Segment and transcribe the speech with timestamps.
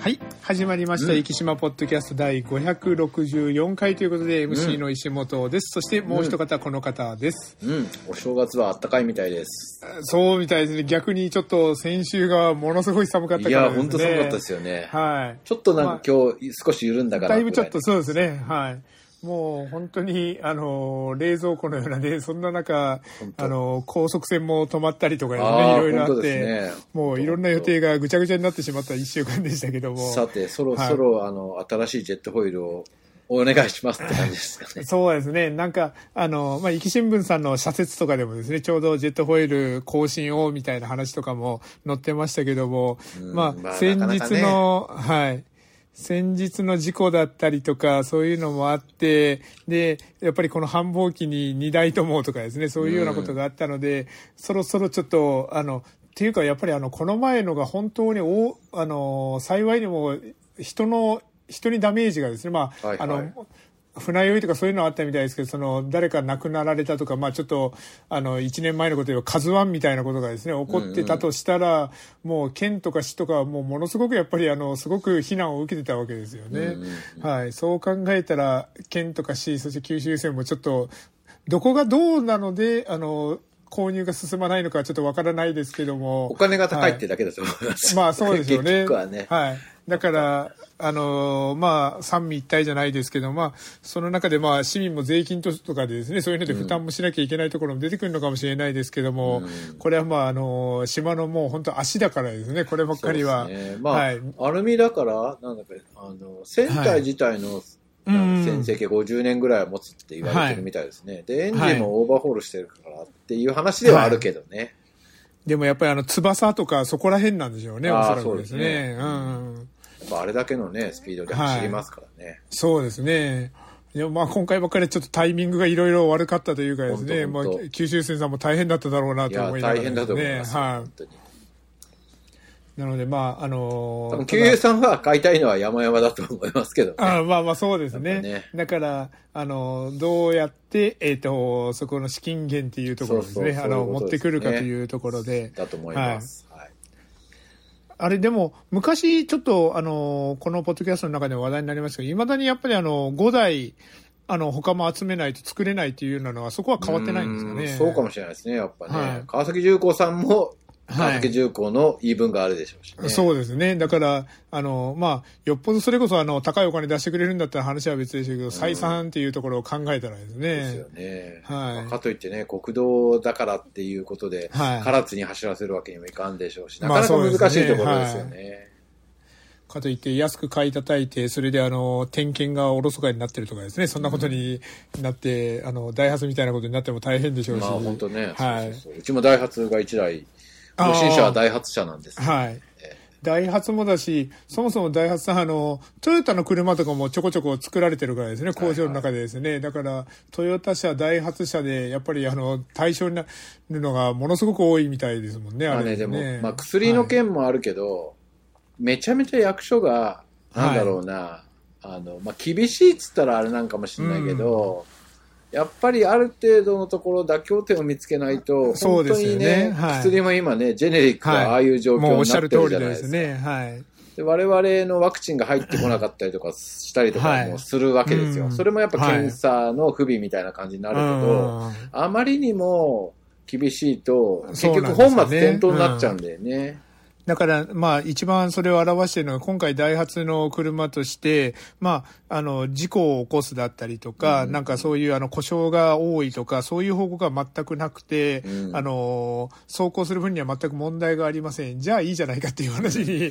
[0.00, 0.18] はい。
[0.40, 1.12] 始まりました。
[1.12, 5.74] うん生島ポッドキャスト第564回ということで、MC の石本です。
[5.74, 7.58] そしてもう一方、この方です。
[7.62, 9.82] うん、お正月はあったかいみたいです。
[10.04, 10.84] そうみたいですね。
[10.84, 13.82] 逆にちょっと先週がものすごい寒かったいや、からですね。
[13.82, 14.88] 本当寒かったですよね。
[14.90, 15.38] はい。
[15.44, 18.42] ちょっとなんか今日少し緩んだからだいぶちょっとそうですね。
[18.48, 18.82] はい。
[19.22, 23.00] もう本当に、あの、冷蔵庫のようなね、そんな中、
[23.36, 30.12] あの、高速船も止まったりとかですね、いろいろあって、ねもういろんな予定がぐちゃぐちゃになってしまった一週間でしたけども。
[30.12, 32.84] さて、そろそろ、あの、新しいジェットホイールを
[33.28, 34.82] お願いしますって感じですかね。
[34.88, 35.50] そうですね。
[35.50, 45.44] なんか、あの、まあ、壱岐新聞さんの社説とかでもですね、ちょうどジェットホイール更新をみたいな話とかも載ってましたけども、うんまあ、まあ先なかなかね日の、はい。
[45.92, 60.16] 先日の事故だったりとか、そういうのもあって、で、やっぱりこの繁忙期に2台ともとかですね、そういうようなことがあったので、そろそろちょっと、あの、っていうかやっぱりあの、この前のが本当にお、あの、幸いにも
[60.58, 62.98] 人の、人にダメージがですね、まあ、はいはい。
[63.00, 63.46] あの、
[64.00, 67.74] 船酔いとかそういうのあったみたいですけど、その、誰か亡くなられたとか、まあちょっと、
[68.08, 71.92] あの、1年前のことで言えば、カズワンみたいなことがですね、起こってたとしたら、
[72.24, 76.60] もう県とか市とかはもうものすごくやっぱり、あの、すごく非難を受けてたわけですよね。
[76.60, 77.52] うんうんはい。
[77.52, 80.88] そう考えたら、県とか市、そして九州線もちょっと、
[81.48, 83.40] どこがどうなので、あの、
[83.70, 86.26] 購入が進まないのかちょっとわからないですけども。
[86.26, 87.96] お金が高いってだけだと思います。
[87.96, 88.84] まあそうですよね。
[88.84, 89.26] はね。
[89.28, 89.58] はい。
[89.88, 103.48] だから、あのーまあ、三位一体じゃないですけど、まあ、その中でまあ、市民も税金とかでですね、そういうので負担もしなきゃいけないところも出てくるのかもしれないですけども、うんこれはまあ、あのー島のもう本当足だからですね、こればっかりは。
[103.48, 104.20] ねまあ、はい。
[104.38, 107.62] アルミだから、なんだか、あの、船体自体の、う
[108.10, 111.22] ん船籍50年ぐらいは持つって言われてるみたいですね。
[111.26, 114.74] で、エンジンもオーバーホールしてるからっていう話ではあるけどね。
[115.46, 118.88] でもやっぱりあの、翼とかそこら辺なんでしょうね、おそらくですね。
[118.88, 119.68] ねうん。
[120.00, 122.40] やっぱあれだけのね、スピードで走りますからね。
[122.50, 123.52] そうですね。
[123.94, 130.56] でもまあ今回ばっかりちょっとタイミングがいろいろ悪かったというかですね、まあ九州線さんも大変だっただろうないとや、思いながら大変だと思います。
[130.56, 130.74] はい。
[130.78, 131.10] 本当に。
[132.80, 136.96] なので、まあ、あのー旧友さんは買いたいのは山々だと思いますけどね。
[136.98, 145.50] あまあまあそうですねぱねだから、あの、どうやって、えっ、と、そこの資金源っていうところですね、そうそうあの、持ってくるかというところで。
[145.54, 146.46] だと思います。
[146.50, 146.70] はい。
[147.98, 153.74] あれ、でも、昔、ちょっと、あの、このポッドキャストの中で話題になりましたけど、いまだにやっぱりあの、5台、
[154.26, 157.64] あの、他も集めないと作れないっていうようなのは、そこは変わってないんですかね。
[157.64, 158.94] うんそうかもしれないですね、やっぱね。
[158.94, 160.54] はい川崎重工さんも、
[160.90, 163.08] はい重工の言い分があるでしょうしね。
[163.08, 163.76] そうですね。
[163.76, 170.56] だから、あの、まあ、よっぽどそれこそ、あの、高いお金出してくれるんだったら話は別でしょうけど、採算っていうところを考えたらですね。
[170.56, 171.42] ですよね。
[171.44, 178.70] はいまあかといってね、国道だからっていうことで、はい唐津に走らせるわけにもいかんでしょうし、なまあかなか難しいところですよね。
[179.70, 184.60] かといって安く買い叩いて、それであの、点検がおろそかになってるとかですね、そんなことに
[185.00, 187.60] なって、あの、ダイハツみたいなことになっても大変でしょうし。
[187.60, 190.26] まあ本当ね、はいそうそうそううちもダイハツが1台、
[190.80, 192.20] あー更新車はダイハツ車なんです。
[192.20, 192.60] はい。
[193.22, 199.60] ダイハツもだし、そもそもダイハツさん、あの、トヨタの車とかもちょこちょこ作られてるからですね、工場の中でですね。
[199.60, 203.26] だから、トヨタ車、ダイハツ車で、やっぱりあの、対象にな
[203.68, 206.40] るのがものすごく多いみたいですもんね、まあね、あれでも、ね。
[206.42, 208.14] まあ薬の件もあるけど、
[208.78, 210.22] めちゃめちゃ役所が、
[210.54, 211.44] なんだろうな、
[211.82, 214.86] あの、まあ厳しいっつったらあれなんかもしれないけど、
[215.52, 223.16] やっぱりある程度のところ妥協点を見つけないと、本当にね、ねはい薬も今ね、ジェネリックはああいう状況になってるじゃないですすか。
[223.16, 223.34] ね。
[223.34, 223.84] はい。
[224.16, 228.44] で我々のワクチンが入ってこなかったりとかしたりとかもするわけですよ。
[228.44, 233.14] はいそれもやっぱ検査の不備みたいな感じになるけど、うんあまりにも
[233.46, 236.80] 厳しいと、結局本末転倒になっちゃうんだよね。
[237.30, 251.78] だから、まあ、一番それを表しているのが、今回、ダイハツの車として、まあ、あの、事故を起こすだったりとか、なんかそういう、あの、故障が多いとか、そういう報告が全くなくて、うんあの、走行する分には全く問題がありません。
[251.78, 253.30] じゃあいいじゃないかっていう話に、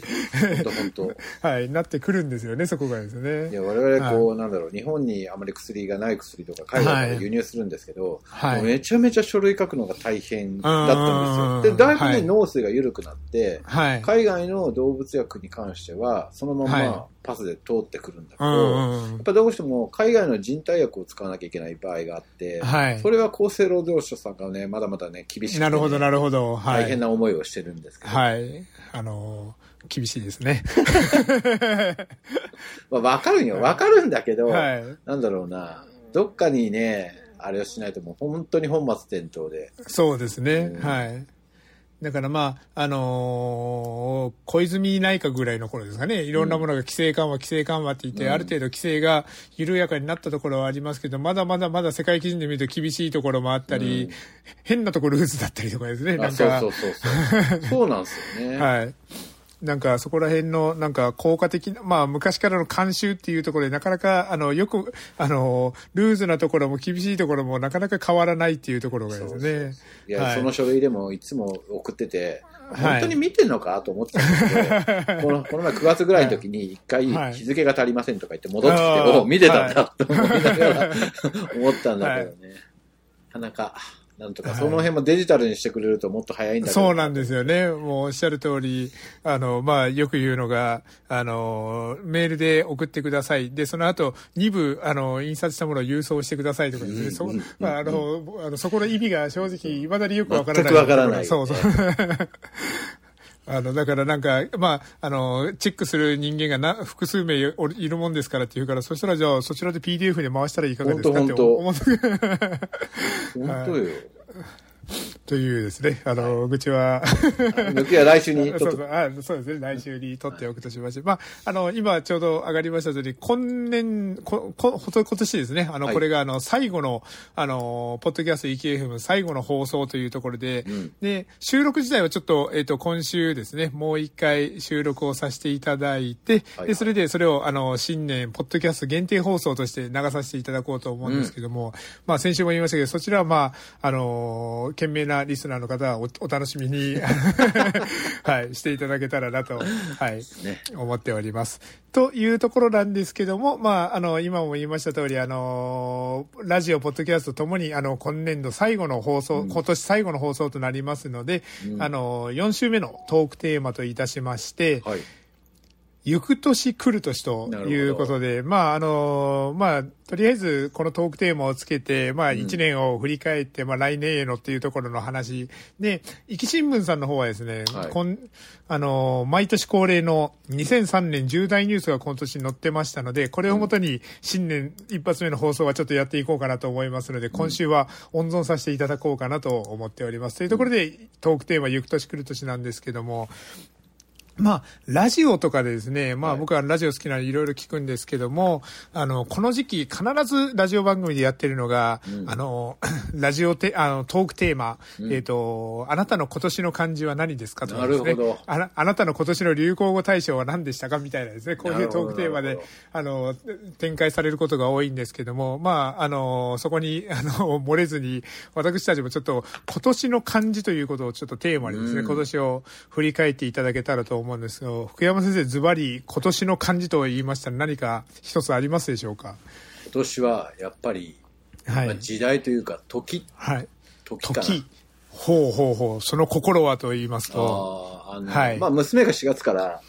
[0.56, 1.12] 本当本当。
[1.46, 3.50] はい、なってくるんですよね、そこがですいね。
[3.52, 11.76] や我々こう、なんだろう、日本にあまり薬がない薬とか海外から輸入するんですけど、はいめちゃめちゃ書類書くのが大変だったうんんですよ。
[11.76, 13.89] で、だいぶね、はい脳水が緩くなって、はい。
[14.02, 26.56] 海外の動物薬に関しては、そのまはいまパスで通ってくるんだけうど、んうんやっぱどうしても海外の人体薬を使わなきゃいけない場合があって、はいそれは厚生労働省さんがね、まだまだね、厳しくてね、なるほど、なるほど。
[26.56, 26.84] はい。
[26.84, 28.66] 大変な思いをしてるんですけど、はい。
[28.92, 29.56] あの、
[29.88, 30.64] 厳しいですね。
[32.90, 34.84] まあ、わかるんよ、わかるんだけど、はい。
[35.06, 39.72] なんだろうな、どっかにね、あれをしないともう本当に本末転倒で。
[39.88, 40.72] そうですね。
[40.74, 41.26] うんはい。
[42.02, 49.26] だからまあ、あのー小泉内閣ぐらいの頃ですかね、いろんなものが規制緩和、規制緩和って言って、うんある程度規制が
[49.58, 54.12] 緩やかになったところはありますけど、まだまだまだ世界基準で見ると厳しいところもあったり、うん
[54.64, 56.58] 変なところルーズだったりとかですね、なんか。
[56.58, 57.08] あそうそうそ
[57.50, 57.62] うそう。
[57.70, 58.58] そうなんですよね。
[58.58, 58.94] はい。
[59.62, 69.74] なんかそこら辺のなんか効果的な、まあ昔からの慣習っていうところでなかなかあのよく、あの、ルーズなところも厳しいところもなかなか変わらないっていうところがですそうそうね。
[70.08, 70.38] いや、はい。
[70.38, 72.42] その書類でもいつも送ってて、
[72.72, 73.02] はい。
[73.02, 77.34] 本当に見てんのかと思ってたんですけど、このこの前9月ぐらいの時に一回はい。
[77.34, 79.22] 日付が足りませんとか言って戻ってきて、あー。
[79.22, 80.92] お見てたんだと思いながら
[81.56, 82.54] 思ったんだけどね。
[83.30, 83.76] なかなか、
[84.20, 86.82] なんとかその辺もデジタルにしてくれるともっと早いんだけど。
[86.82, 87.70] そうなんですよね。
[87.70, 88.92] もうおっしゃる通り、
[89.24, 93.52] あの、まあ、よく言うのが、あの、メールで送ってください。
[93.52, 97.12] で、その後、2部、あの、印刷したものを郵送してくださいとかですね。
[97.12, 100.74] そまあ、あの、あの、そこの意味が正直、未だによくわからない。
[100.74, 101.58] 全くわからないそうそう。
[103.50, 107.42] あの、だからなんか、まあ、あの、チェックする人間がな複数名い
[107.90, 111.80] るもんですからって言うから、そしたらじゃあ、そちらで PDF で回したらいかがですかって本当思って、
[113.40, 113.90] 本当よ。
[115.26, 118.84] というですね、あの、愚痴は、抜きは来週に そうそう。
[118.92, 125.94] あそうですね、来週に取っておくとしまして、まあ、あの、今ちょうど上がりました通り、今年、こ、こ、今年ですね、あの、はい。
[125.94, 127.04] これがあの、最後の、
[127.36, 130.92] あの、ポッドキャスト EKFM 最後の放送というところで、うん。
[131.02, 136.70] で、収録自体はちょっと、えっ、と、今週ですね、もう一回収録をさせていただいて、はい。
[136.70, 141.74] で、それでそれを、あの、新年、ポッドキャスト限定放送として流させていただこうと思うんですけども、
[142.08, 146.96] まあ、先週も言いましたけど、そちらはまあ、あの、懸命なリスナーの方はおお楽しみに、
[148.24, 149.64] はい、していただけたらなと、は
[150.12, 150.16] い、
[150.46, 150.62] ね。
[150.74, 151.60] 思っております。
[151.92, 165.00] というところなんですけども、まあ、あの、今も言いました通り、あの、ラジオ、ポッドキャストともに、あの、今年度最後の放送、今年最後の放送となりますので、うんあの、4週目のトークテーマといたしまして、はい。
[166.06, 172.40] 行く年来る年ということで、まあ、あの、まあ、とりあえずこのトークテーマをつけて、まあ、うん。
[172.40, 175.50] 1年を振り返って、まあ、来年へのっていうところの話
[175.80, 177.90] で、壱岐新聞さんの方はですね、はい。
[177.92, 178.18] こん
[178.68, 190.38] あの、毎年恒例の2003年重大ニュースが今年載ってましたので、これをもとに新年一発目の放送はちょっとやっていこうかなと思いますので、今週は温存させていただこうかなと思っております。
[190.38, 193.28] というところで、トークテーマ、行く年来る年なんですけども、
[194.40, 198.62] まあ、ラジオとかでですね、まあはい僕はラジオ好きなのでいろいろ聞くんですけども、
[198.94, 202.30] あの、この時期必ずラジオ番組でやってるのが、うん。
[202.30, 202.78] あの、
[203.14, 205.14] ラジオテ、あの、トークテーマ、うん。
[205.14, 208.04] えっ、と、あなたの今年の漢字は何ですかとかですね。
[208.04, 208.40] なるほど。
[208.46, 212.58] あなあなたの今年の流行語大賞は何でしたかみたいなですね、こういうトークテーマで
[212.94, 213.36] あの、
[213.78, 218.24] 展開されることが多いんですけども、まあ、あの、そこに、 あの、漏れずに、
[218.56, 222.06] 私たちもちょっと今年の漢字ということをちょっとテーマにですね、うん。
[222.06, 229.36] 今年を振り返っていただけたらと思うんですが、福山先生、ズバリ今年の漢字と言いましたら何か一つありますでしょうか？
[229.86, 231.18] 今年はやっぱり、
[231.66, 231.88] はい。
[231.88, 233.68] まあ時代というか、時、はい。
[234.06, 234.46] 時かな。
[234.46, 234.66] 時。
[235.10, 236.02] ほうほうほう。
[236.02, 238.04] その心はと言いますと。
[238.08, 239.82] あーあの、はいまあ、娘が4月から、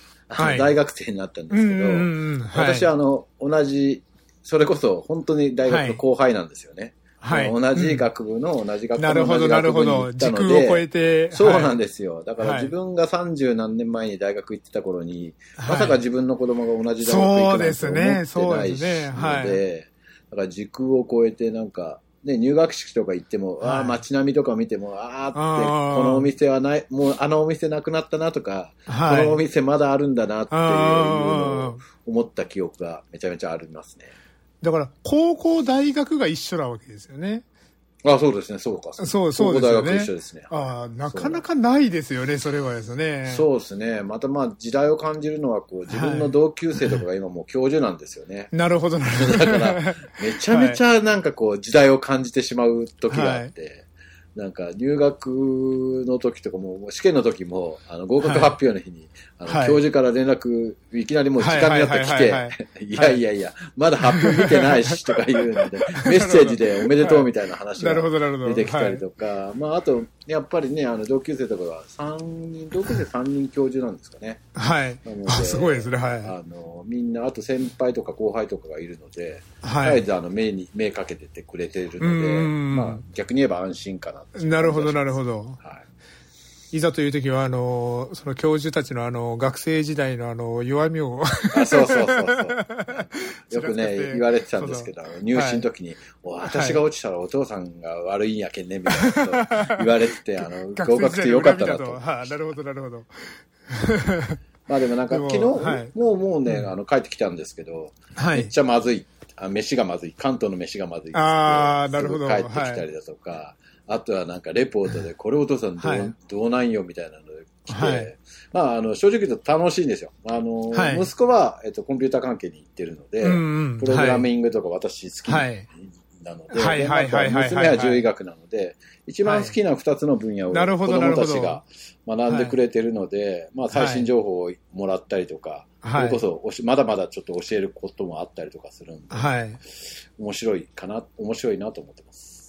[0.58, 1.84] 大学生になったんですけど。
[1.84, 4.02] はい、私はあの、同じ、
[4.42, 6.94] それこそ本当に大学の後輩なんですよね。
[7.20, 7.52] はい。
[7.52, 9.84] 同じ学部の同じ学部の同じなるほど。
[9.84, 11.30] 学部に行った時ので、空を超えて。
[11.30, 12.22] そうなんでですよ。
[12.24, 12.62] だからはい。
[12.62, 15.70] 自分が30何年前に大学行ってた頃に、はい。
[15.70, 18.14] まさか自分の子供が同じ大学行くなんて思ってそうですね。
[18.14, 19.10] ないそうですしね。
[19.10, 19.46] はい。
[20.30, 23.68] だから時空を超えてなんか、ね、入学式とか行っても、はい。
[23.70, 29.24] ああ、街並みとか見ても、ああって、このお店はない、もうあのお店なくなったなとか、はい。
[29.24, 34.06] このお店まだあるんだなっていうのあを思った記憶がめちゃめちゃありますね。
[34.62, 37.42] だから、高校、大学が一緒なわけですよね。
[38.02, 38.92] あそうですね、そうか。
[38.94, 40.42] そうそうですよね高校大学一緒ですね。
[40.50, 43.34] ああ、なかなかないですよね、それはですね。
[43.36, 44.02] そうですね。
[44.02, 48.48] またまあ時代を感じるのは、こう、自分の同級生とかが今もう教授なんですよね。
[48.52, 49.38] なるほど、なるほど。
[49.38, 49.74] だから、
[50.22, 53.84] めちゃめちゃなんかこう、時代を感じてしまう時があって、
[54.36, 59.08] なんか入学の時とかも、試験の時も、あの、合格発表の日に、
[59.38, 59.66] あのはい。
[59.66, 62.48] 教授から連絡、いきなりもう時間になってきては
[62.80, 67.94] いやいやいや、まだ発表見てないし、とか言うので、 メッセージでおめでとうみたいな話が。
[67.94, 74.38] 出てきたりとか、まあ、あと、やっぱりね、あの、同級生とかが3人、同級生3人教授なんですかね。
[74.54, 74.98] はい。
[75.44, 76.18] すごいですね、はい。
[76.18, 79.96] あの、みんな、あと先輩とか後輩とかがいるので、はい。
[79.96, 85.38] 絶えずあの、目に、目かけててくれてるうんうんうので、んまあ、逆に言えば安心かななるほど、なるほほど。
[85.62, 85.89] はい。
[86.72, 91.22] いざという時は、あの、その教授たちのあの、学生時代のあの、弱みを。
[91.56, 92.26] あそうそうそうそう。
[93.50, 101.92] よくね、言われてたんですけど、入試の時に、お私が落ちたらお父さんが悪いんやけんね、みたいなこと言われてて、あの、 合格してよかったなと。
[101.92, 103.04] はい、なるほど、なるほど。
[104.68, 109.06] まあでもなんか、昨日、はい、もうもうね、あの、帰ってきたんですけど、はい、めっちゃまずい。
[109.34, 110.14] あ飯がまずい。
[110.16, 111.14] 関東の飯がまずい。
[111.14, 112.28] ああ、なるほど。
[112.28, 118.16] 帰ってきたりだとか、はいあとはなんかレポートで、これお父さんどうはい、どうなんよみたいなので来て、はい、
[118.52, 120.12] まあ、あの、正直言うと楽しいんですよ。
[120.28, 125.32] あの、はい、息子は、えっと、コンピューター関係に行ってるので、うんうん、プログラミングとか私好き
[126.22, 128.76] なので、娘は獣医学なので、
[129.08, 131.64] 一番好きな二つの分野を子供たちが
[132.06, 139.14] 学んでくれてるので、まあ、最新情報をもらったりとか、それこそまだまだちょっと教えることもあったりとかするんで、
[140.20, 142.39] 面白いかな、面白いなと思ってます。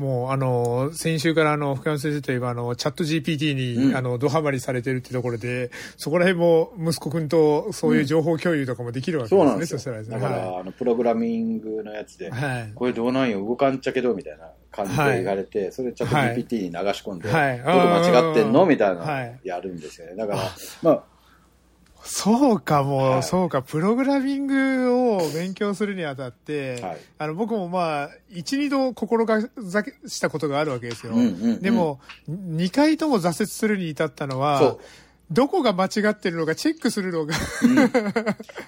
[0.00, 9.78] もう、あの、先週からあの、深山先生といえば、あの、チャット GPT に、うん、あの、ドハマりされてるってところで、そこら辺も息子くんとそういう情報共有とかもできるわけですね、うん、そうなんですよ。
[9.78, 10.18] そしたらですね。
[10.18, 16.16] だから、はい、あの、プログラミングのやつで、はい、これどうなんよ、動かんちゃけど、みたいな感じで言われて、はい、それチャット
[16.56, 18.64] GPT に流し込んで、はい、どこ間違ってんの？
[18.64, 20.16] みたいなのやるんですよね。
[20.16, 20.40] だから、
[20.80, 21.04] まあ、
[22.02, 31.12] そうか、もう、はい、そうか、プログラミングを勉強するにあたって、はい、あの、僕もまあ、一、二度心がしたことがあるわけですよ。
[31.12, 34.76] うんうんうん、でも、二回とも挫折するに至ったのは、
[35.30, 37.80] どこが間違ってるのかチェックするのがうん、い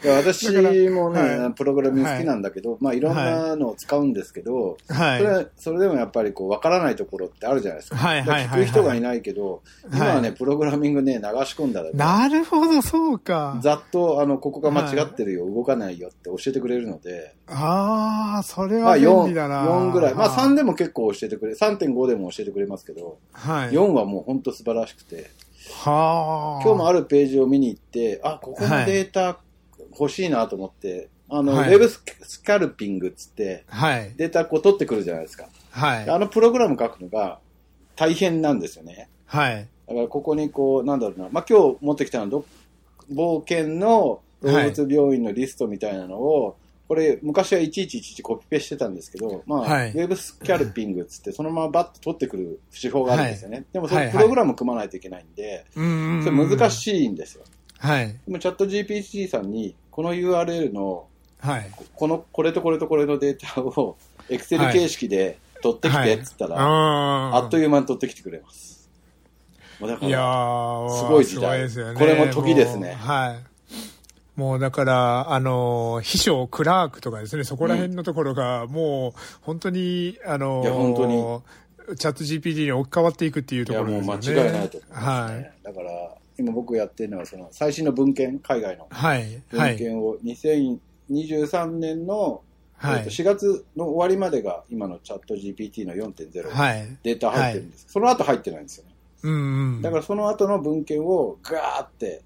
[0.05, 0.49] や私
[0.89, 7.97] もね、はい、プログラミング好きなんだけど、はい、まあいろんなのを使うんですけど、はい、それそれでもやっぱりこう分からないところってあるじゃないですか。
[7.97, 13.59] はいはい聞く人がいないけど、今はね、プログラミングね、流し込んだら、なるほど、そうか。
[13.63, 17.35] ざっと、あの、ここが間違ってるよ、動かないよって教えてくれるので。
[17.47, 19.63] ああ、それは便利だな。
[19.63, 20.15] まあ、4, 4ぐらい。
[20.15, 25.31] まあ3でも結構教えてくれ、3.5でも教えてくれますけど、はい、4はもう本当素晴らしくて。
[25.71, 26.65] はあ。
[26.65, 29.39] 今日もあるページを見に行って、あ、ここのデータ
[29.99, 32.03] 欲しいなと思って、はい、あの、はい、ウェブス
[32.43, 35.49] カルピングっつって、はい、データこう取ってくるじゃないですか。
[35.71, 36.09] はい。
[36.09, 37.39] あのプログラム書くのが
[37.97, 39.09] 大変なんですよね。
[39.27, 39.69] はい。
[39.89, 42.43] だからここにこう、なんだろうな、まあ、今日持ってきたのは、
[43.13, 46.57] 冒険の動物病院のリストみたいなのを、
[46.93, 53.57] これ、昔はいちいちいちいちコピペしてたんですけど、まあ、はい、ウェブスキャルピングっつって、そのままバッと取ってくる手法があるんですよね。
[53.57, 55.87] はい、でも、それプログラム組まないといけないんで、それ
[56.31, 57.45] 難しいんですよ。
[57.79, 58.09] はい。
[58.09, 61.07] でも、チャット GPT さんに、この URL の、
[61.39, 61.71] はい。
[61.95, 63.97] この、これとこれとこれのデータを、
[64.29, 68.91] エクセル形式で取ってきてっつったら、はい、あっという間に取ってきてくれます。
[69.81, 71.71] だから、すごい時代。
[71.71, 72.93] すね、これも時ですね。
[72.93, 73.52] はい。
[74.43, 81.97] もうだから、あの、秘書、クラークとかですね、そこら辺のところが、もう、本当に、あの、いや、本当に。
[81.97, 84.05] チャット GPT に置き換わっていくっていうところですね。
[84.05, 85.53] いや、もう間違いないと思います、ね、はい。
[85.63, 85.91] だから、
[86.39, 88.89] 今僕やってるのは、その、最新の文献、海外の。
[88.91, 89.43] はい。
[89.51, 92.43] 文献を、2023年の、
[92.79, 98.95] はい、4月の終わりまでが今のチャット GPT の4.0、はい、データ入ってるんです、はい、その後入ってないんですよね。
[99.23, 102.23] うん、うん、だからその後の文献をガーって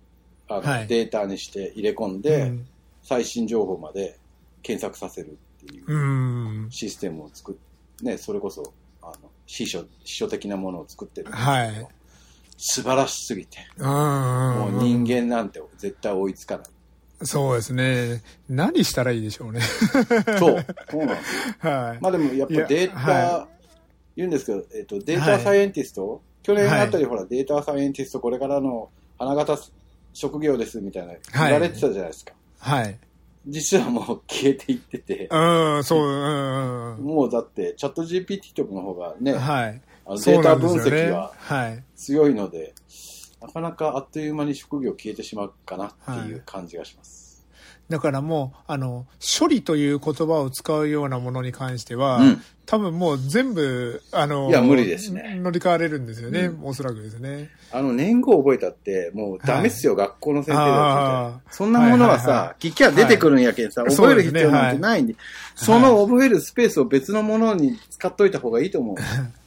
[0.49, 2.67] あの、はい、データにして入れ込んで、うん、
[3.03, 4.19] 最新情報まで
[4.63, 7.55] 検索させるっていうシステムを作っ
[8.03, 9.15] ね、それこそ、あの、
[9.47, 11.89] 秘書、秘書的なものを作ってるんですけど、はい、
[12.59, 16.67] 素晴らしすぎて、もう人間なんて絶対追いつかない。
[17.23, 18.23] そうですね。
[18.51, 19.61] 何したらいいでしょうね。
[20.39, 20.67] そう。
[20.91, 21.71] そうなんですよ。
[21.71, 21.99] はい。
[22.03, 23.67] まあでもやっぱデータ、はい、
[24.17, 29.73] 言うんですけど、えっ、と、データサイエンティスト、はい、去年あたりほら、データサイエンティストこれからの花形
[30.17, 31.13] 職業ですみたいな
[31.47, 32.33] 言われてたじゃないですか。
[32.59, 32.99] はい。
[33.47, 35.29] 実はもう消えていってて。
[35.31, 37.05] うん、そう、うん。
[37.05, 39.83] もうだって、チャット GPT とかの方がね、はい。
[40.07, 41.35] あのデータ分析は
[41.95, 42.75] 強いので、
[43.43, 45.93] なかなかあっという間に職業消えてしまうかなっ
[46.23, 47.26] ていう感じがします。
[47.89, 49.07] だからもう、あの、
[49.39, 55.39] 処理という言葉を使うようなものに関しては、うん、多分もう全部、あの、いや、無理ですね。
[55.41, 57.49] 乗り換われるんですよね、うん、おそらくですね。
[57.71, 61.47] あの、年号覚えたって、もうダメっすよ、はい、学校の先生だって。
[61.51, 65.15] そんなものはさ、はいはいはい、聞きゃ出てくるんやけんさ、はい、覚える必要なんてないんで、
[65.55, 68.97] そ、ねはい、その覚えるスペースを別のものに使っといた方がいいと思う。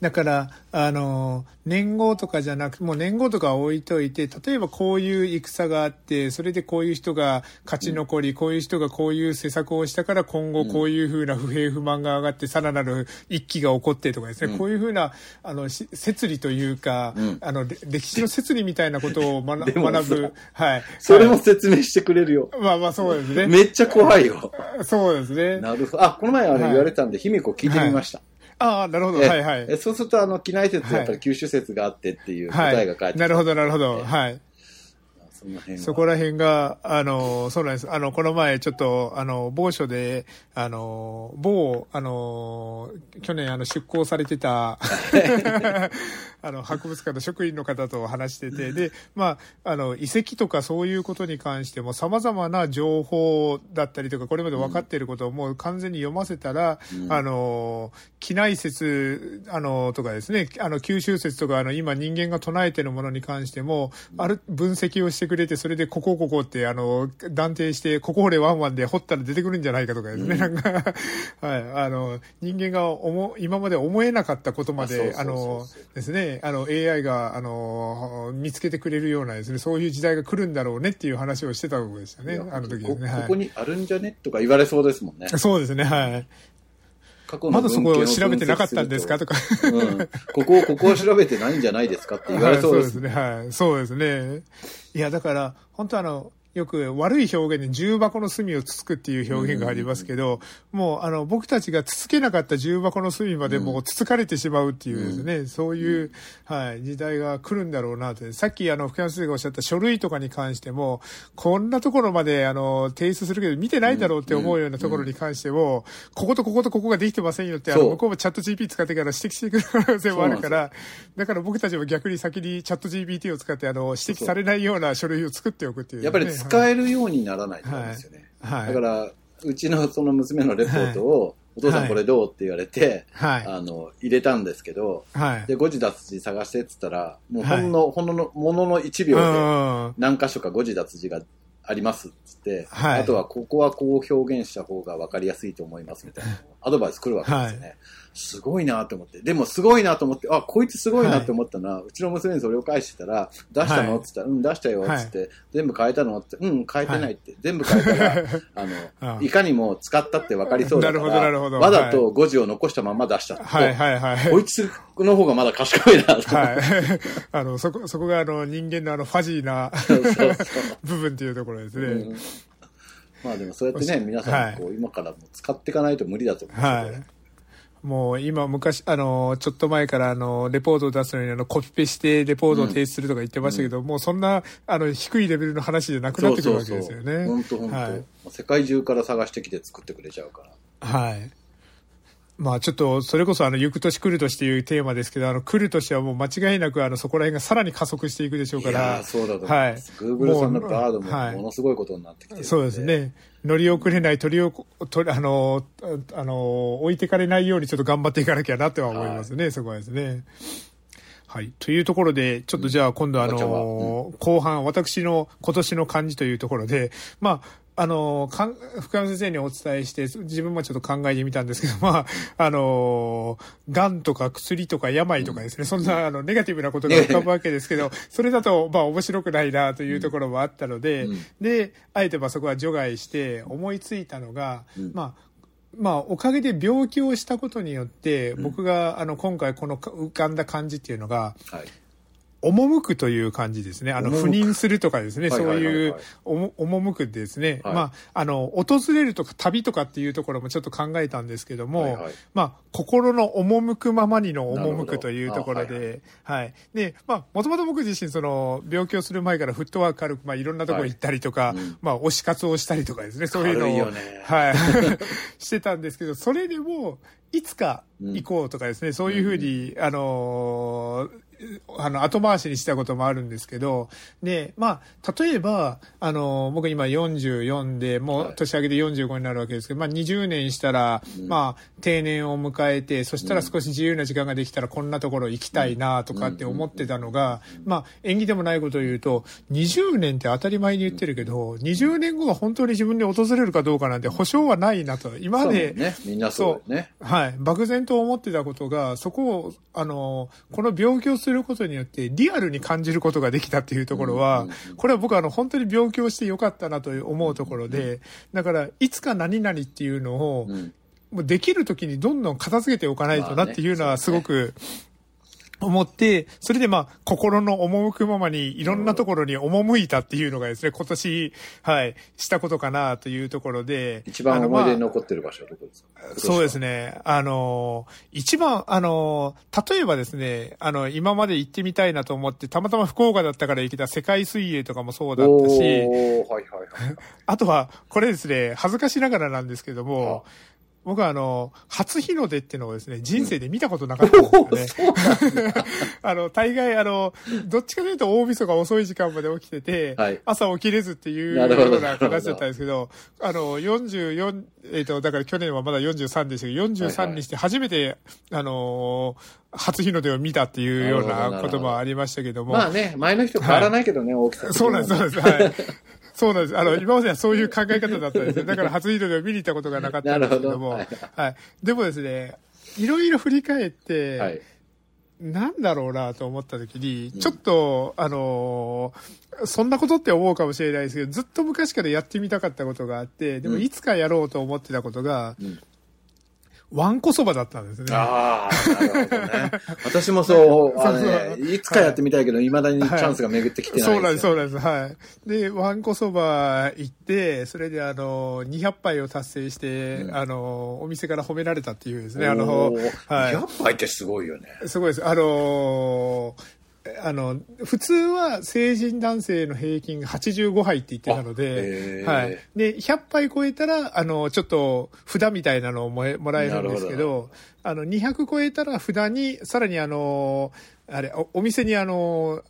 [0.00, 20.32] だから、あの、年号とかじゃなく、もう年号とか置いといて、例えばこういう戦があって、それでこういう人が勝ち残り、うん、こういう人がこういう施策をしたから今後こういうふうな不平不満が上がって、さらなる一揆が起こってとかですね、うん、こういうふうな、あの、説理というか、うん、あの、歴史の説理みたいなことを学ぶ。
[20.54, 20.82] はい。
[20.98, 22.50] それも説明してくれるよ。
[22.58, 23.46] まあまあそうですね。
[23.46, 24.50] めっちゃ怖いよ。
[24.82, 25.60] そうですね。
[25.60, 26.02] なるほど。
[26.02, 28.22] あ、この前あれ言われたんで、卑弥呼聞いてみました。
[28.60, 29.22] はいああ、なるほど。
[29.22, 29.66] えはいはい。
[29.70, 34.04] えそうすると、あの、機内説、やっぱり九州説があってっていう答えが返ってきたなるほど、なるほど。
[34.04, 34.40] はい。
[35.40, 35.82] その辺は。
[35.82, 37.90] そこら辺が、あの、そうなんです。
[37.90, 42.90] あの、この前、ちょっと、あの、某所で、あの、某、あの、
[43.22, 44.78] 去年、あの、出向されてた、
[46.42, 57.12] あの、博物館の職員の方と話してて、で、まあ、あの、遺跡とかそういうことに関しても、様々な情報だったりとか、これまで分かっていることをもう完全に読ませたら、うん。
[57.12, 70.94] あの、機内説、あの、とかですね、あの、九州説とか、あの、今人間が唱えているものに関しても、ある、分析をしてくれて、それで、ここ、ここって、あの、断定して、ここ掘れワンワンで掘ったら出てくるんじゃないかとかですね、なんか、
[71.40, 82.40] はい、あの、人間が思、今まで思えなかったことまで、あのですね、あの、AI が、あの、見つけてくれるようなですね、そういう時代が来るんだろうねっていう話をしてたところでしたね。
[82.50, 83.08] あの時でこすね。
[83.08, 83.22] はい。
[83.22, 84.16] ここにあるんじゃね？
[84.22, 85.28] とか言われそうですもんね。
[85.28, 86.26] そうですね、はい。
[87.30, 89.36] 過去のまだそこをを調べてなかったんですかとか。
[89.62, 90.08] うん。
[90.32, 92.98] ここを、ここを調べてないんじゃないですかって言われそうです。
[92.98, 93.36] はい、そうですね。
[93.38, 93.52] はい。
[93.52, 94.42] そうですね。
[94.94, 100.40] いや、だから、本当あの、よく悪い表現で重箱の隅をつつくっていう表現がありますけど、
[100.72, 106.10] もうあの僕たちがつつけなかった重箱の隅までもうつつかれてしまうっていうですね、そういう、
[106.44, 108.32] はい、時代が来るんだろうなと。
[108.32, 111.00] さっきあの福山先生がおっしゃった書類とかに関しても、
[111.36, 120.72] こんなところまであの提出するけど見てないだろうって思うようなところに関しても、こことこことここができてませんよって、あの向こうもチャット GP 使ってから指摘してくる可能性もあるから、
[121.16, 126.39] だから僕たちも逆に先にチャット GPT を使ってあの指摘されないような書類を作っておくっていう、ね。
[126.48, 128.30] 使えるようにならないと思うんですよね。
[128.42, 128.66] はい。
[128.68, 129.10] だから、
[129.42, 132.26] うちのその娘のレポートを、お父さんこれどう？
[132.26, 133.46] って言われて、はい。
[133.46, 135.46] あの、入れたんですけど、はい。
[135.46, 139.26] で、誤字脱字探してって言ったら、もうほんの、ほんの、ものの1秒でう
[139.90, 141.20] ん何箇所か誤字脱字が
[141.62, 147.76] ありますっつって、はいあとはここはこう表現した方が分かりやすいと思いますみたいな アドバイス来るわけですよね。
[148.12, 149.20] すごいなと思って。
[149.22, 153.90] でもすごいなと思って、あ、こいつすごいなと思ったのは、うちの娘にそれを返してたら、出したの？
[153.90, 153.98] はい。
[153.98, 156.18] って言ったら、うん、出したよって言って、全部変えたの？
[156.18, 158.12] って、うん、変えてないって、全部変えたら、
[158.56, 161.60] あの、うんいかにも使ったって分かりそうだかなるほどなるほら、ど。
[161.60, 163.36] わざと誤字を残したまま出した。
[163.36, 164.30] はいはいはい。
[164.30, 166.12] こいつの方がまだ賢いなと。
[166.14, 166.34] 思って。
[166.34, 166.58] はい。
[167.32, 169.70] あの、そこ、そこがあの人間のあのファジーな
[170.82, 171.86] 部分っていうところですね。
[171.86, 172.16] うん。
[173.22, 177.19] まあでもそうやってね、皆さんこう、今からも使っていかないと無理だと思うんですよはい。
[177.82, 187.26] もう今昔、あの、ちょっと前からあの、レポートを出すのにあの、コピペしてレポートを提出するとか言ってましたけど、もうそんな、あの、低いレベルの話じゃなくなってくるわけですよね。
[187.26, 187.76] 本当本当。
[187.76, 188.04] はい。
[188.30, 190.42] 世界中から探してきて作ってくれちゃうか
[190.80, 190.88] ら。
[190.88, 191.30] はい。
[192.36, 200.02] まあちょっと、それこそあの、行く年来る年っていうテーマですけど、あの、来る年はもう間違いなくあの、そこら辺がさらに加速していくでしょうからー、そうだと思います。
[200.02, 202.48] はい Google さんのバードもはいものすごいことになってきてるんで。
[202.48, 202.80] そうです。
[202.82, 203.12] ね。
[203.44, 205.64] 乗り遅れない、取りおこ、取りあの、
[206.14, 210.24] あの、置いてかれないようにちょっと頑張っていかなきゃなっては思いますね、そこはですね。
[211.26, 211.52] はい。
[211.58, 223.38] というところで、ちょっとじゃあ今度あの、後半、私の今年の漢字というところで、まあ、あの、かん深山先生にお伝えして、自分もちょっと考えてみたんですけど、 まあ、あの、
[223.70, 231.18] 癌とか薬とか病とかですね、そんなあのネガティブなことが浮かぶわけですけど、それだと、まあ面白くないなというところもあったので、うん。
[231.40, 234.92] で、あえてまあそこは除外して思いついたのが、うん。
[234.92, 235.30] まあ、
[235.74, 241.64] まあ、おかげで病気をしたことによって、僕が、あの、今回このか浮かんだ漢字っていうのが、はい。
[242.42, 243.92] 赴くという感じですね。
[243.92, 247.60] あの、赴任するとかですね、そうはいう、赴くですね。
[247.62, 247.74] はい。
[247.74, 252.12] まあ、あの、訪れるとか旅とかっていうところもちょっと考えたんですけども、はいはい。
[252.32, 256.54] まあ、心の赴くままにの赴くというところあはいで、はい。
[256.72, 261.78] で、まあ、もともと僕自身、その、病気をする前からフットワーク軽く、まあ、いろんなところ行ったりとか、はいうん。
[261.82, 264.22] まあ、推し活をしたりとかですね、そういうのを、ね。
[264.24, 264.54] はい、
[265.38, 266.98] してたんですけど、それでも、
[267.32, 271.29] いつか行こうとかですね、そういうふうに、あのー
[271.78, 273.88] あの、後回しにしたこともあるんですけど、
[274.22, 295.16] で、まあ、例えば、あの、僕今44で、もう年明けで45になるわけですけど、まあ20年したら、うんまあ、定年を迎えて、そしたら少し自由な時間ができたらこんなところ行きたいなとかって思ってたのが、まあ、縁起でもないことを言うと、20年って当たり前に言ってるけど、20年後が本当に自分で訪れるかどうかなんて保証はないなと。
[295.18, 295.94] 今まで、ね。
[296.04, 296.90] みんなそうね。
[297.00, 297.34] はい。
[297.38, 308.00] 漠然と思ってたことが、そこを、あの、この病気をすることによって、リアルに感じることができたっていうところは、これは僕はあの、本当に病気をしてよかったなと思うところで、
[308.32, 310.72] だから、いつか何々っていうのを、うん。
[311.10, 314.54] もうできる時にどんどん片付けておかないとなっていうのはすごく、
[315.60, 324.02] 思って、それでまあ、心の赴くままにいろんなところに赴いたっていうのがですね、今年、はい、したことかなというところで。
[324.06, 325.90] 一番思い出にまあ残ってる場所はどこですか？
[326.16, 326.98] そうですね。
[327.04, 329.34] あの、一番、あの、
[329.70, 336.96] 例えばですね、あの、今まで行ってみたいなと思って、たまたま福岡だったから行けた世界水泳とかもそうだったし、はいはいはい。
[337.26, 340.24] あとは、これですね、恥ずかしながらなんですけども、
[340.84, 345.52] 僕はあの、初日の出っていうのをですね、人生で見たことなかったんですよね。
[346.02, 347.12] あの、大概あの、
[347.44, 350.20] どっちかというと大晦日遅い時間まで起きてて、はい。
[350.24, 352.88] 朝起きれずっていうような形だったんですけど、
[353.20, 357.98] あの、44、えっ、と、だから去年はまだ43でしたけど、43にして初めて、
[358.30, 365.62] あのー初日の出を見たっていうようなこともありましたけども、まあね、前の人変わらないけどね、大きさそうはなんです、そうなんです。
[365.62, 365.80] はい。
[366.20, 366.58] そうなんです。
[366.58, 368.44] あの、今まではそういう考え方だったんですよ。
[368.44, 370.76] だから初日の出を見に行ったことがなかったんですけども。
[370.76, 371.36] なるはい。
[371.62, 372.34] でもですね、
[372.76, 374.40] いろいろ振り返って、はい。
[375.22, 385.58] なんだろうなと思った時に、ちょっと、あのーそんなことって思うかもしれないですけど、ずっと昔からやってみたかったことがあって、でもうんいつかやろうと思ってたことが、うん
[386.72, 387.86] わんこそばだったんですね。
[387.96, 389.50] ああ、なるほどね。
[389.84, 394.64] 私も そう、あのね、いつかやってみたいけど、未だにチャンスが巡ってきてないそうなんです、よそうなんです。
[394.64, 394.86] は
[395.26, 395.28] い。
[395.28, 404.48] で、わんこそば行って、それであの、200杯を達成して、うんあの、お店から褒められたっていうですね、あおの、ーはい200杯ってすごいよね。
[404.66, 405.04] すごいです。
[405.06, 406.59] あのー
[407.02, 412.38] あの、普通は成人男性の平均が85杯って言ってたので、ーはい。
[412.56, 417.30] で、100杯超えたら、あの、ちょっと札みたいなのをもえもらえるんですけど、
[417.62, 420.52] あの、200超えたら札に、さらにあの、
[420.88, 422.42] あれ、おお店にあの、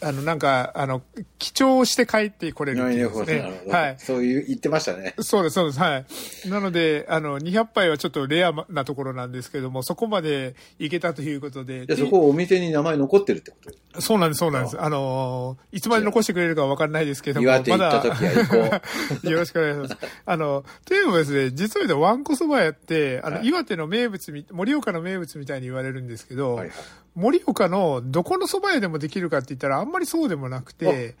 [0.00, 1.02] あの、なんか、あの、
[1.38, 3.62] 記帳して帰ってこれるっていうですね。
[3.68, 3.96] はい。
[3.98, 5.14] そういう、言ってましたね。
[5.20, 5.78] そうです、そうです。
[5.78, 6.06] はい。
[6.48, 11.86] なので、あの、200杯はちょっとレアなところなんですけども、そこまで行けたということで。
[11.86, 13.56] で、そこお店に名前残ってるってこ
[13.94, 14.00] と？
[14.00, 14.80] そうなんです、そうなんです。
[14.80, 18.78] あのーいつまで残してくれるかわかんないですけども、岩手行った時は行こ
[19.24, 19.28] う。
[19.30, 19.96] よろしくお願いします。
[20.24, 26.76] あの、というのもですね、実は言うと、わんこそば屋って、あの、はい岩手の名物み、盛岡の名物みたいに言われるんですけど、はいはい。
[27.14, 31.16] 盛岡のどこの蕎麦屋でもできるかって言ったらあんまりそうでもなくあて。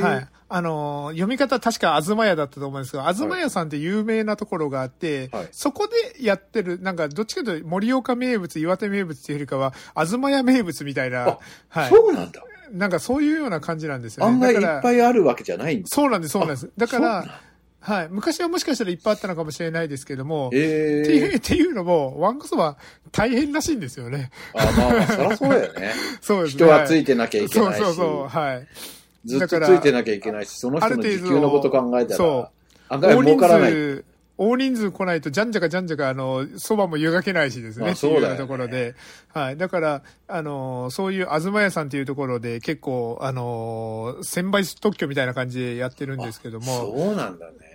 [0.00, 0.28] はい。
[0.54, 11.88] あのー読み方確か東屋だったと思うんですけど、東屋さんって有名なところがあって、はいそこでやってる、なんかどっちかというと盛岡名物、岩手名物っていうよりかは、東屋名物みたいなあ、はい。
[11.88, 12.42] そうなんだ。
[12.70, 14.32] なんかそういうような感じなんですよね。
[14.32, 15.88] 案外いっぱいあるわけじゃないんだ。
[15.88, 16.70] そうなんです、そうなんです。
[16.76, 17.40] だから、
[17.82, 18.08] はい。
[18.10, 21.36] 昔はもしかしたらいっぱいあったのかもしれないですけども、えっていう、え。
[21.36, 22.76] っていうのも、ワンコそば
[23.10, 24.30] 大変らしいんですよね。
[24.54, 25.92] あ、まあまあ、そりゃそうだよね。
[26.22, 26.64] そうですね。
[26.64, 27.78] 人はついててなきゃいけないし。
[27.78, 28.66] そうそうそう、はい。
[29.24, 32.50] ずっとついてなきゃいけないし、その人の時給のこと考えたそ
[32.88, 33.72] ら、案外儲からない。
[33.72, 34.04] 数、
[34.38, 37.94] 大人数来ないと、じゃんじゃかじゃんじゃか、あの、そばも湯がけないしですね。
[37.94, 38.94] そうだよねところで。
[39.32, 39.56] はい。
[39.56, 46.66] だから、あの、そういう東屋さんっていうところで結構、あの、千倍特許みたいな感じでやってるんですけども。
[46.66, 47.71] そうなんだね。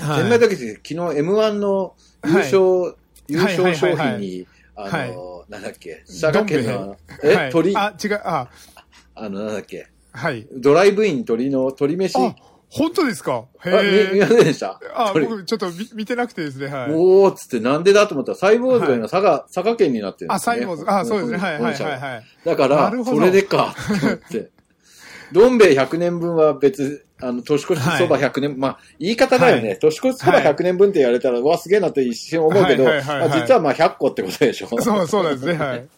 [0.00, 2.94] はい千枚時昨日 M1 の優勝、
[3.28, 8.48] 優勝商品に、あはいの、なんだっけ、佐賀県の、はえ、い鳥、ああ、違う、あ、
[9.28, 10.46] の、なんだっけ、はい。
[10.52, 12.16] ドライブイン鳥の鳥飯。
[12.18, 12.34] あ、
[12.70, 13.46] 本当ですか？
[13.64, 14.20] へあ、み、見え。
[14.20, 14.80] ませんでした？
[14.94, 16.92] あ、鳥僕ちょっと見見てなくてですね、はい。
[16.92, 20.56] おーっつってなんでだと思ったら、サイボーズが今佐賀、佐賀県になってるんであ、すね。
[20.56, 20.84] サイモーズ。
[20.86, 21.38] あ、そうですね。
[21.38, 22.24] はいはいはいはい。
[22.44, 23.74] だからそれでか、
[24.14, 24.50] って。
[25.32, 29.68] どん兵衛100年分は別、あの、年越しそば100年、まあ、言い方だよね。
[29.70, 34.68] はい年越しそば100年分って言われたら、うわ、すげえなって一瞬思うけど、はいはいはいはいまあ実はまあ100個ってことでしょ。
[34.68, 35.88] そう、そうなんですね、はい。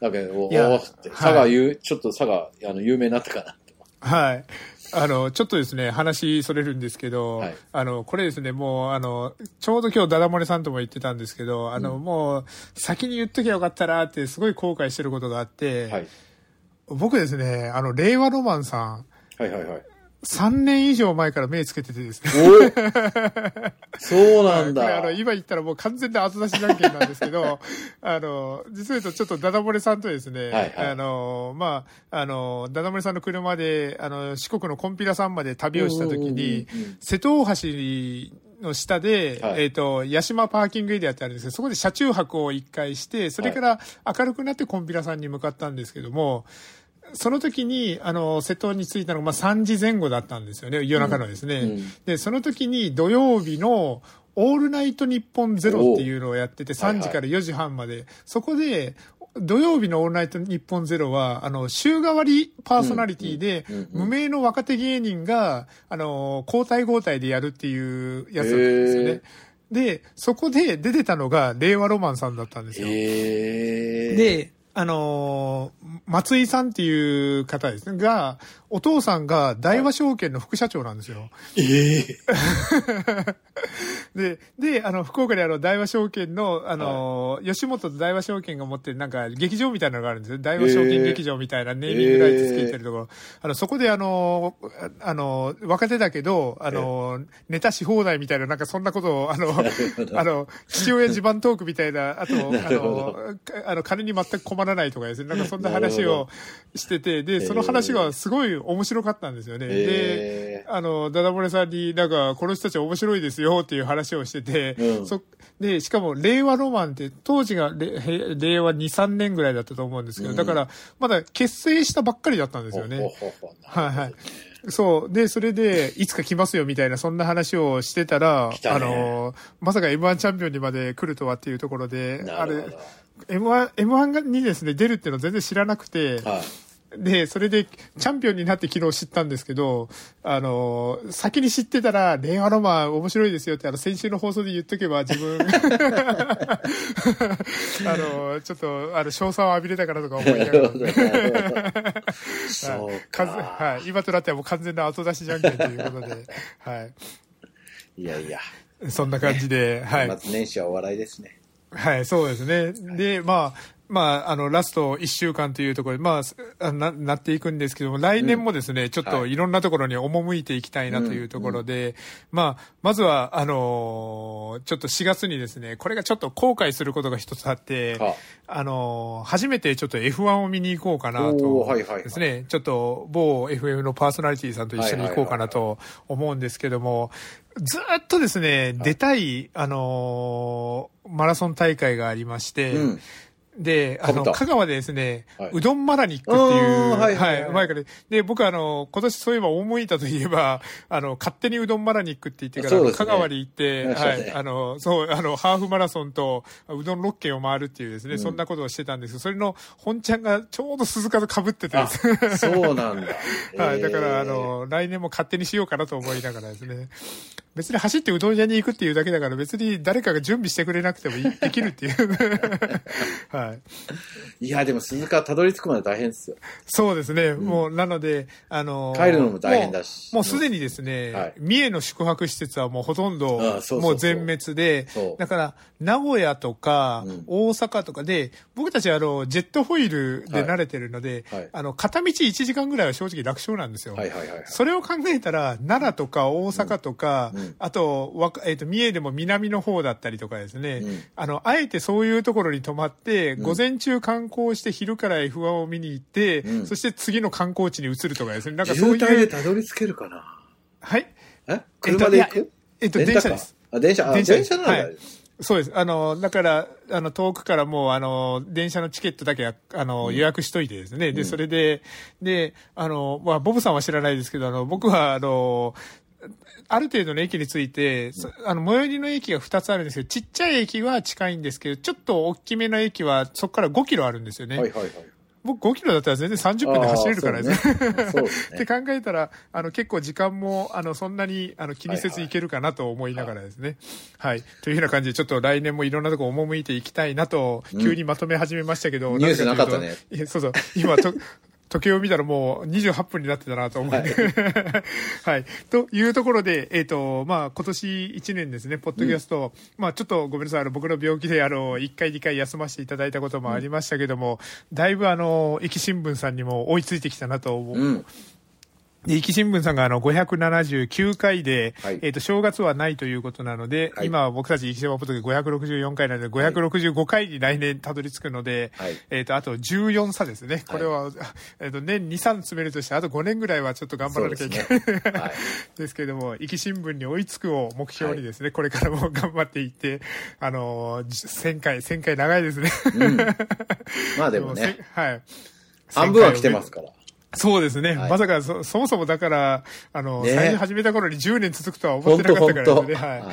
[0.00, 3.56] だけど、おいやーって、佐賀言う、ちょっと佐賀、あの、有名になったかな。
[4.00, 4.44] はい。
[4.92, 12.44] あの、ちょっとですね、話それるんですけど、はいあの、これですね、もう、あの、ちょうど今日ダダ漏れさんとも言ってたんですけど、あの、もう、
[12.74, 16.06] 先に言っときゃよかったなって、すごい後悔してることがあって、はい。
[16.88, 19.06] 僕ですね、あの、令和ロマンさん、
[19.38, 19.82] はいはいはい。
[20.26, 22.30] 3年以上前から目つけててですね、
[23.98, 25.10] そうなんこれあの、だ。
[25.12, 27.60] 今言ったらもう完全な後出しじゃんけんなんですけど、
[28.02, 30.72] あの、実は言うとちょっとダダ漏れさんとですね、はいはい。
[30.88, 37.52] あの、まあ、あの、ダダ漏れさんの車で、あの、四国のコンピラさんまで旅をした時にうんうんうんうん、瀬戸大橋
[38.62, 39.64] の下で、はい。
[39.64, 46.46] えっ、と、八島パーキングエリアってあるんですけど、そこで車中泊を一回して、それから明るくなってコンピラさんに向かったんですけども、
[47.12, 51.60] その時に、あの、瀬戸に着いたのが、まあ、3時前後だったんですよね、夜中のですね。
[51.60, 54.02] うんうんで、その時に土曜日の、
[54.38, 58.04] オールナイト日本ゼロっていうのをやってて、はいはい3時から4時半まで。
[58.26, 58.94] そこで、
[59.34, 69.22] 土曜日のオールナイト日本ゼロは、あの、週替わりパーソナリティで無名の若手芸人が、あの、交代交代でやるっていうやつだったんですよね。
[69.70, 72.88] で、そこで出てたのが、令和ロマンさんだったんですよ。
[72.88, 78.38] で、あのー松井さんっていう方ですね、が、
[78.70, 81.30] お父さんが大和証券の副社長なんですよ。
[81.56, 82.06] ええ。
[84.14, 90.38] で、で、あの、福岡であの、大和証券の、あの、吉本と大和証券が持ってるなんか、劇場みたいなのがあるんですよ。
[90.38, 92.96] 大和証券劇場みたいなネーミングライツつけてるとこ。
[92.98, 93.08] ろ。
[93.42, 94.56] あの、そこであの、
[95.00, 99.54] あの、若手だけど、あの、ネタし放題みたいな、なんかそんなことを、あの、
[100.14, 102.38] あの、父親自慢トークみたいな、あと、あ
[102.70, 106.28] の、かあの、金に全く困らないとかですね、 なんかそんな話を
[106.74, 109.66] してて、で、その話がすごい面白かったんですよね。
[109.66, 115.06] で、えあの、ダダ漏れさんになんか、この人たち面白いですよっていう話をしてて、うん。
[115.06, 115.22] そ
[115.60, 120.36] で、しかも、令和ロマンって、当時が令和2、3年ぐらいだったと思うんですけど、うん。
[120.36, 123.14] だから、まだ結成したばっかりだったんですよほね。
[123.64, 124.14] はいはい。
[124.68, 125.12] そう。
[125.12, 132.78] で、それで、いつか来ますよみたいな、そんな話をしてたら、来たねあの、まさか M1 チャンピオンにまで来るとはっていうところで、あれなるほど、
[133.28, 136.42] M1、M1 にですね、出るっていうの全然知らなくて、はい。
[136.98, 139.88] で、それで、チャンピオンになって昨日知ったんですけど、
[140.22, 145.38] あの、先に知ってたら、令和ロマン面白いですよって、あの、先週の放送で言っとけば自分、
[147.86, 150.70] あの、ちょっと、あの、賞賛を浴びれたからとか思いながら、
[152.48, 153.26] そうか。
[153.58, 153.88] はい。
[153.88, 156.16] 今となってはもう完全な後出しじゃんけんということで、
[156.58, 156.88] は
[157.96, 158.38] いやいや。
[158.84, 158.90] い。
[158.90, 160.08] そんな感じで、はい。
[160.08, 161.38] まず年始はお笑いですね。
[161.70, 162.72] はい、そうですね。
[162.96, 166.20] で、まあ、まあ、あの、ラスト1週間というところで、ま
[166.58, 171.94] あ、な、なっていくんですけども、来年もですね、ちょっとはいいろんなところに赴いていきたいなというところで、
[172.32, 178.14] まあ、まずは、あのーちょっと4月にですね、これがちょっと後悔することが一つあって、は
[178.46, 178.64] あ。
[178.64, 182.02] のー初めてちょっと F1 を見に行こうかなおとーはいはいはい。
[182.02, 187.10] ですね、ちょっと某 FM のパーソナリティさんと一緒に行こうかなと思うんですけども、
[187.56, 193.00] ずーっとですね、出たい、あのーマラソン大会がありまして、うん
[193.58, 213.16] で、あの、香川でですね、はいうどんマラニックっていう、はいはいはい前から、で、僕あの、今年そういえば思いたといえば、あの、勝手にうどんマラニックって言ってから、ね香川に行って、はい、あの、そう、あの、ハーフマラソンと、うどん6軒を回るっていうですね、んそんなことをしてたんですけど、それの本ちゃんがちょうど鈴鹿と被っててであ、すねそうなんだ。
[213.64, 213.80] はい。
[213.80, 216.88] だから、あの、来年も勝手にしようかなと思いながらですね。
[217.54, 221.94] 別に走ってうどん屋に行くっていうだけだから、別に誰かが準備してくれなくてもいできるっていう。
[223.30, 223.45] はい。
[223.54, 224.48] い。
[224.48, 226.36] や、でも鈴鹿たどり着くまで大変ですよ。
[226.66, 227.34] そうですね。
[227.34, 230.14] もう、なので、あの帰るのも大変だし。
[230.14, 231.34] もうすでにですね、はい。
[231.38, 233.38] 三重の宿泊施設はもうほとんど
[233.80, 234.86] もう全滅で
[235.18, 237.24] だから、名古屋とかうん。
[237.26, 241.40] 大阪とかで、僕たちあの、ジェットホイールで慣れてるので、はい。
[241.40, 241.50] はい。
[241.52, 243.94] あの、片道1時間ぐらいは正直楽勝なんですよ。
[243.94, 244.42] はいはいはいはい。
[244.46, 247.40] それを考えたら、奈良とか大阪とか、うん。
[247.40, 247.54] うん。
[247.58, 251.00] あと、えっ、と、三重でも南の方だったりとかですね、うん。
[251.14, 253.42] あの、あえてそういうところに泊まって、ん。
[253.42, 256.66] 午前中観光して昼から F1 を見に行って、うん。
[256.66, 260.24] そして次の観光地に移るとかですね、なんかそう渋滞いう、でたどり着けるかな。
[260.80, 261.06] はい。
[261.48, 261.60] え？
[261.80, 262.52] 車で行く？
[262.80, 263.22] えっと、レンタカー？
[263.22, 263.56] 電車です。
[263.70, 264.96] あ、電車、あ、電電車車ならはい。
[265.38, 265.72] そうです。
[265.74, 271.12] あの、だから、あの、遠くからもう、あの、電車のチケットだけ、あの、予約しといてですね。
[271.12, 271.82] で、それで、
[272.22, 275.74] で、あの、まあ、ボブさんは知らないですけど、あの、僕は、あの、
[276.68, 284.58] ある程度の駅について、そあの、最寄りの駅が2つあるんですけど、ちっちゃい駅は近いんですけど、ちょっと大きめの駅は、そこから5キロあるんですよね。
[284.58, 284.92] はいはいはい。
[285.46, 287.74] 僕5キロだったら全然30分で走れるからですね。
[287.74, 287.80] ね
[288.54, 293.76] って考えたら、あの、結構時間も、あの、そんなに、あの、気にせずいけるかなと思いながらですね。
[294.18, 300.52] はい、というような感じで、ちょっと来年もいろんなとこ赴いていきたいなと、急にまとめ始めましたけど、ニュースぜというとなかったねそうそう。
[300.74, 301.14] 今、と、
[301.76, 304.14] 時計を見たらもう28分になってたなと思って。
[305.24, 305.44] はい。
[305.70, 307.86] というところで、えっ、と、まあ、今年
[308.16, 314.40] 1年ですね、ポッドキャスト、まあ、ちょっとごめんなさい、あの、僕の病気で、あの、1回、2回休ませていただいたこともありましたけども、
[314.72, 317.78] だいぶ、あの、駅新聞さんにも追いついてきたなと思う。
[317.78, 318.06] うん。
[319.06, 330.64] で、壱岐新聞さんがあの579回で、はいえっ、と、正月はないということなので、はい今は僕たち壱岐島ポッドで564回なので、565回に来年たどり着くので、はいえっ、と、あと14差ですね。
[330.68, 331.10] これは、
[331.60, 334.68] えっ、と、年2、3詰めるとして、あと5年ぐらいはちょっと頑張らなきゃいけない。
[334.68, 340.00] です ですけれども、壱岐新聞に追いつくを目標にですね、これからも 頑張っていって、
[340.40, 342.70] あのー、1000回、1000回長いですね。
[344.18, 345.22] まあでもね、せはい。
[345.94, 346.95] 半分は来てますから。
[347.36, 347.96] そうですね。
[347.96, 352.94] はいまさかそ、そもそもだから、あの、ね最初始めた頃に10年続くとは思ってなかったからですね。
[352.94, 353.24] はい。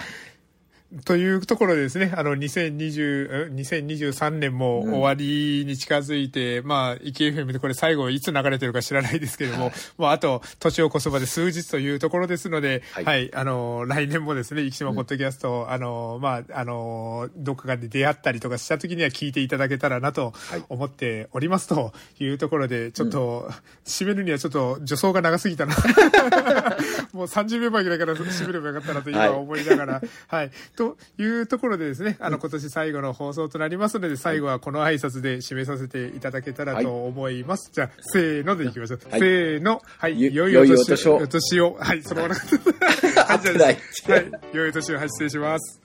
[1.06, 20.34] というところでですね、あの、2020、2023年も終わりに近づいて、うん、まあ、イケ FM でこれ最後いつ流れてるか知らないですけれども、はい、もうあと、年を越すまで数日というところですので、はい、はい、あの、来年もですね、生島ポッドキャスト、うん、あの、まあ、あの、どっかで出会ったりとかした時には聞いていただけたらなと
[20.70, 23.50] 思っておりますというところで、ちょっと、
[23.84, 25.74] 締めるにはちょっと助走が長すぎたな。
[27.14, 30.52] もう30秒前ぐらいから締めればよかったなと今思いながら、はい、はい。
[30.84, 37.68] というところでですね、あの、今年最後の放送となりますので、最後はこの挨拶で締めさせていただけたらと思います。
[37.68, 39.00] はい、じゃあ、せーのでいきましょう。
[39.10, 39.82] はい、せーの。
[39.98, 40.22] はい。
[40.34, 41.16] 良いお年を。
[41.16, 41.78] お年を。
[41.80, 42.36] はい、そのまま。
[42.36, 44.32] はい、じゃあ、はい。
[44.52, 44.98] 良いお年を。
[44.98, 45.82] はい、失礼します。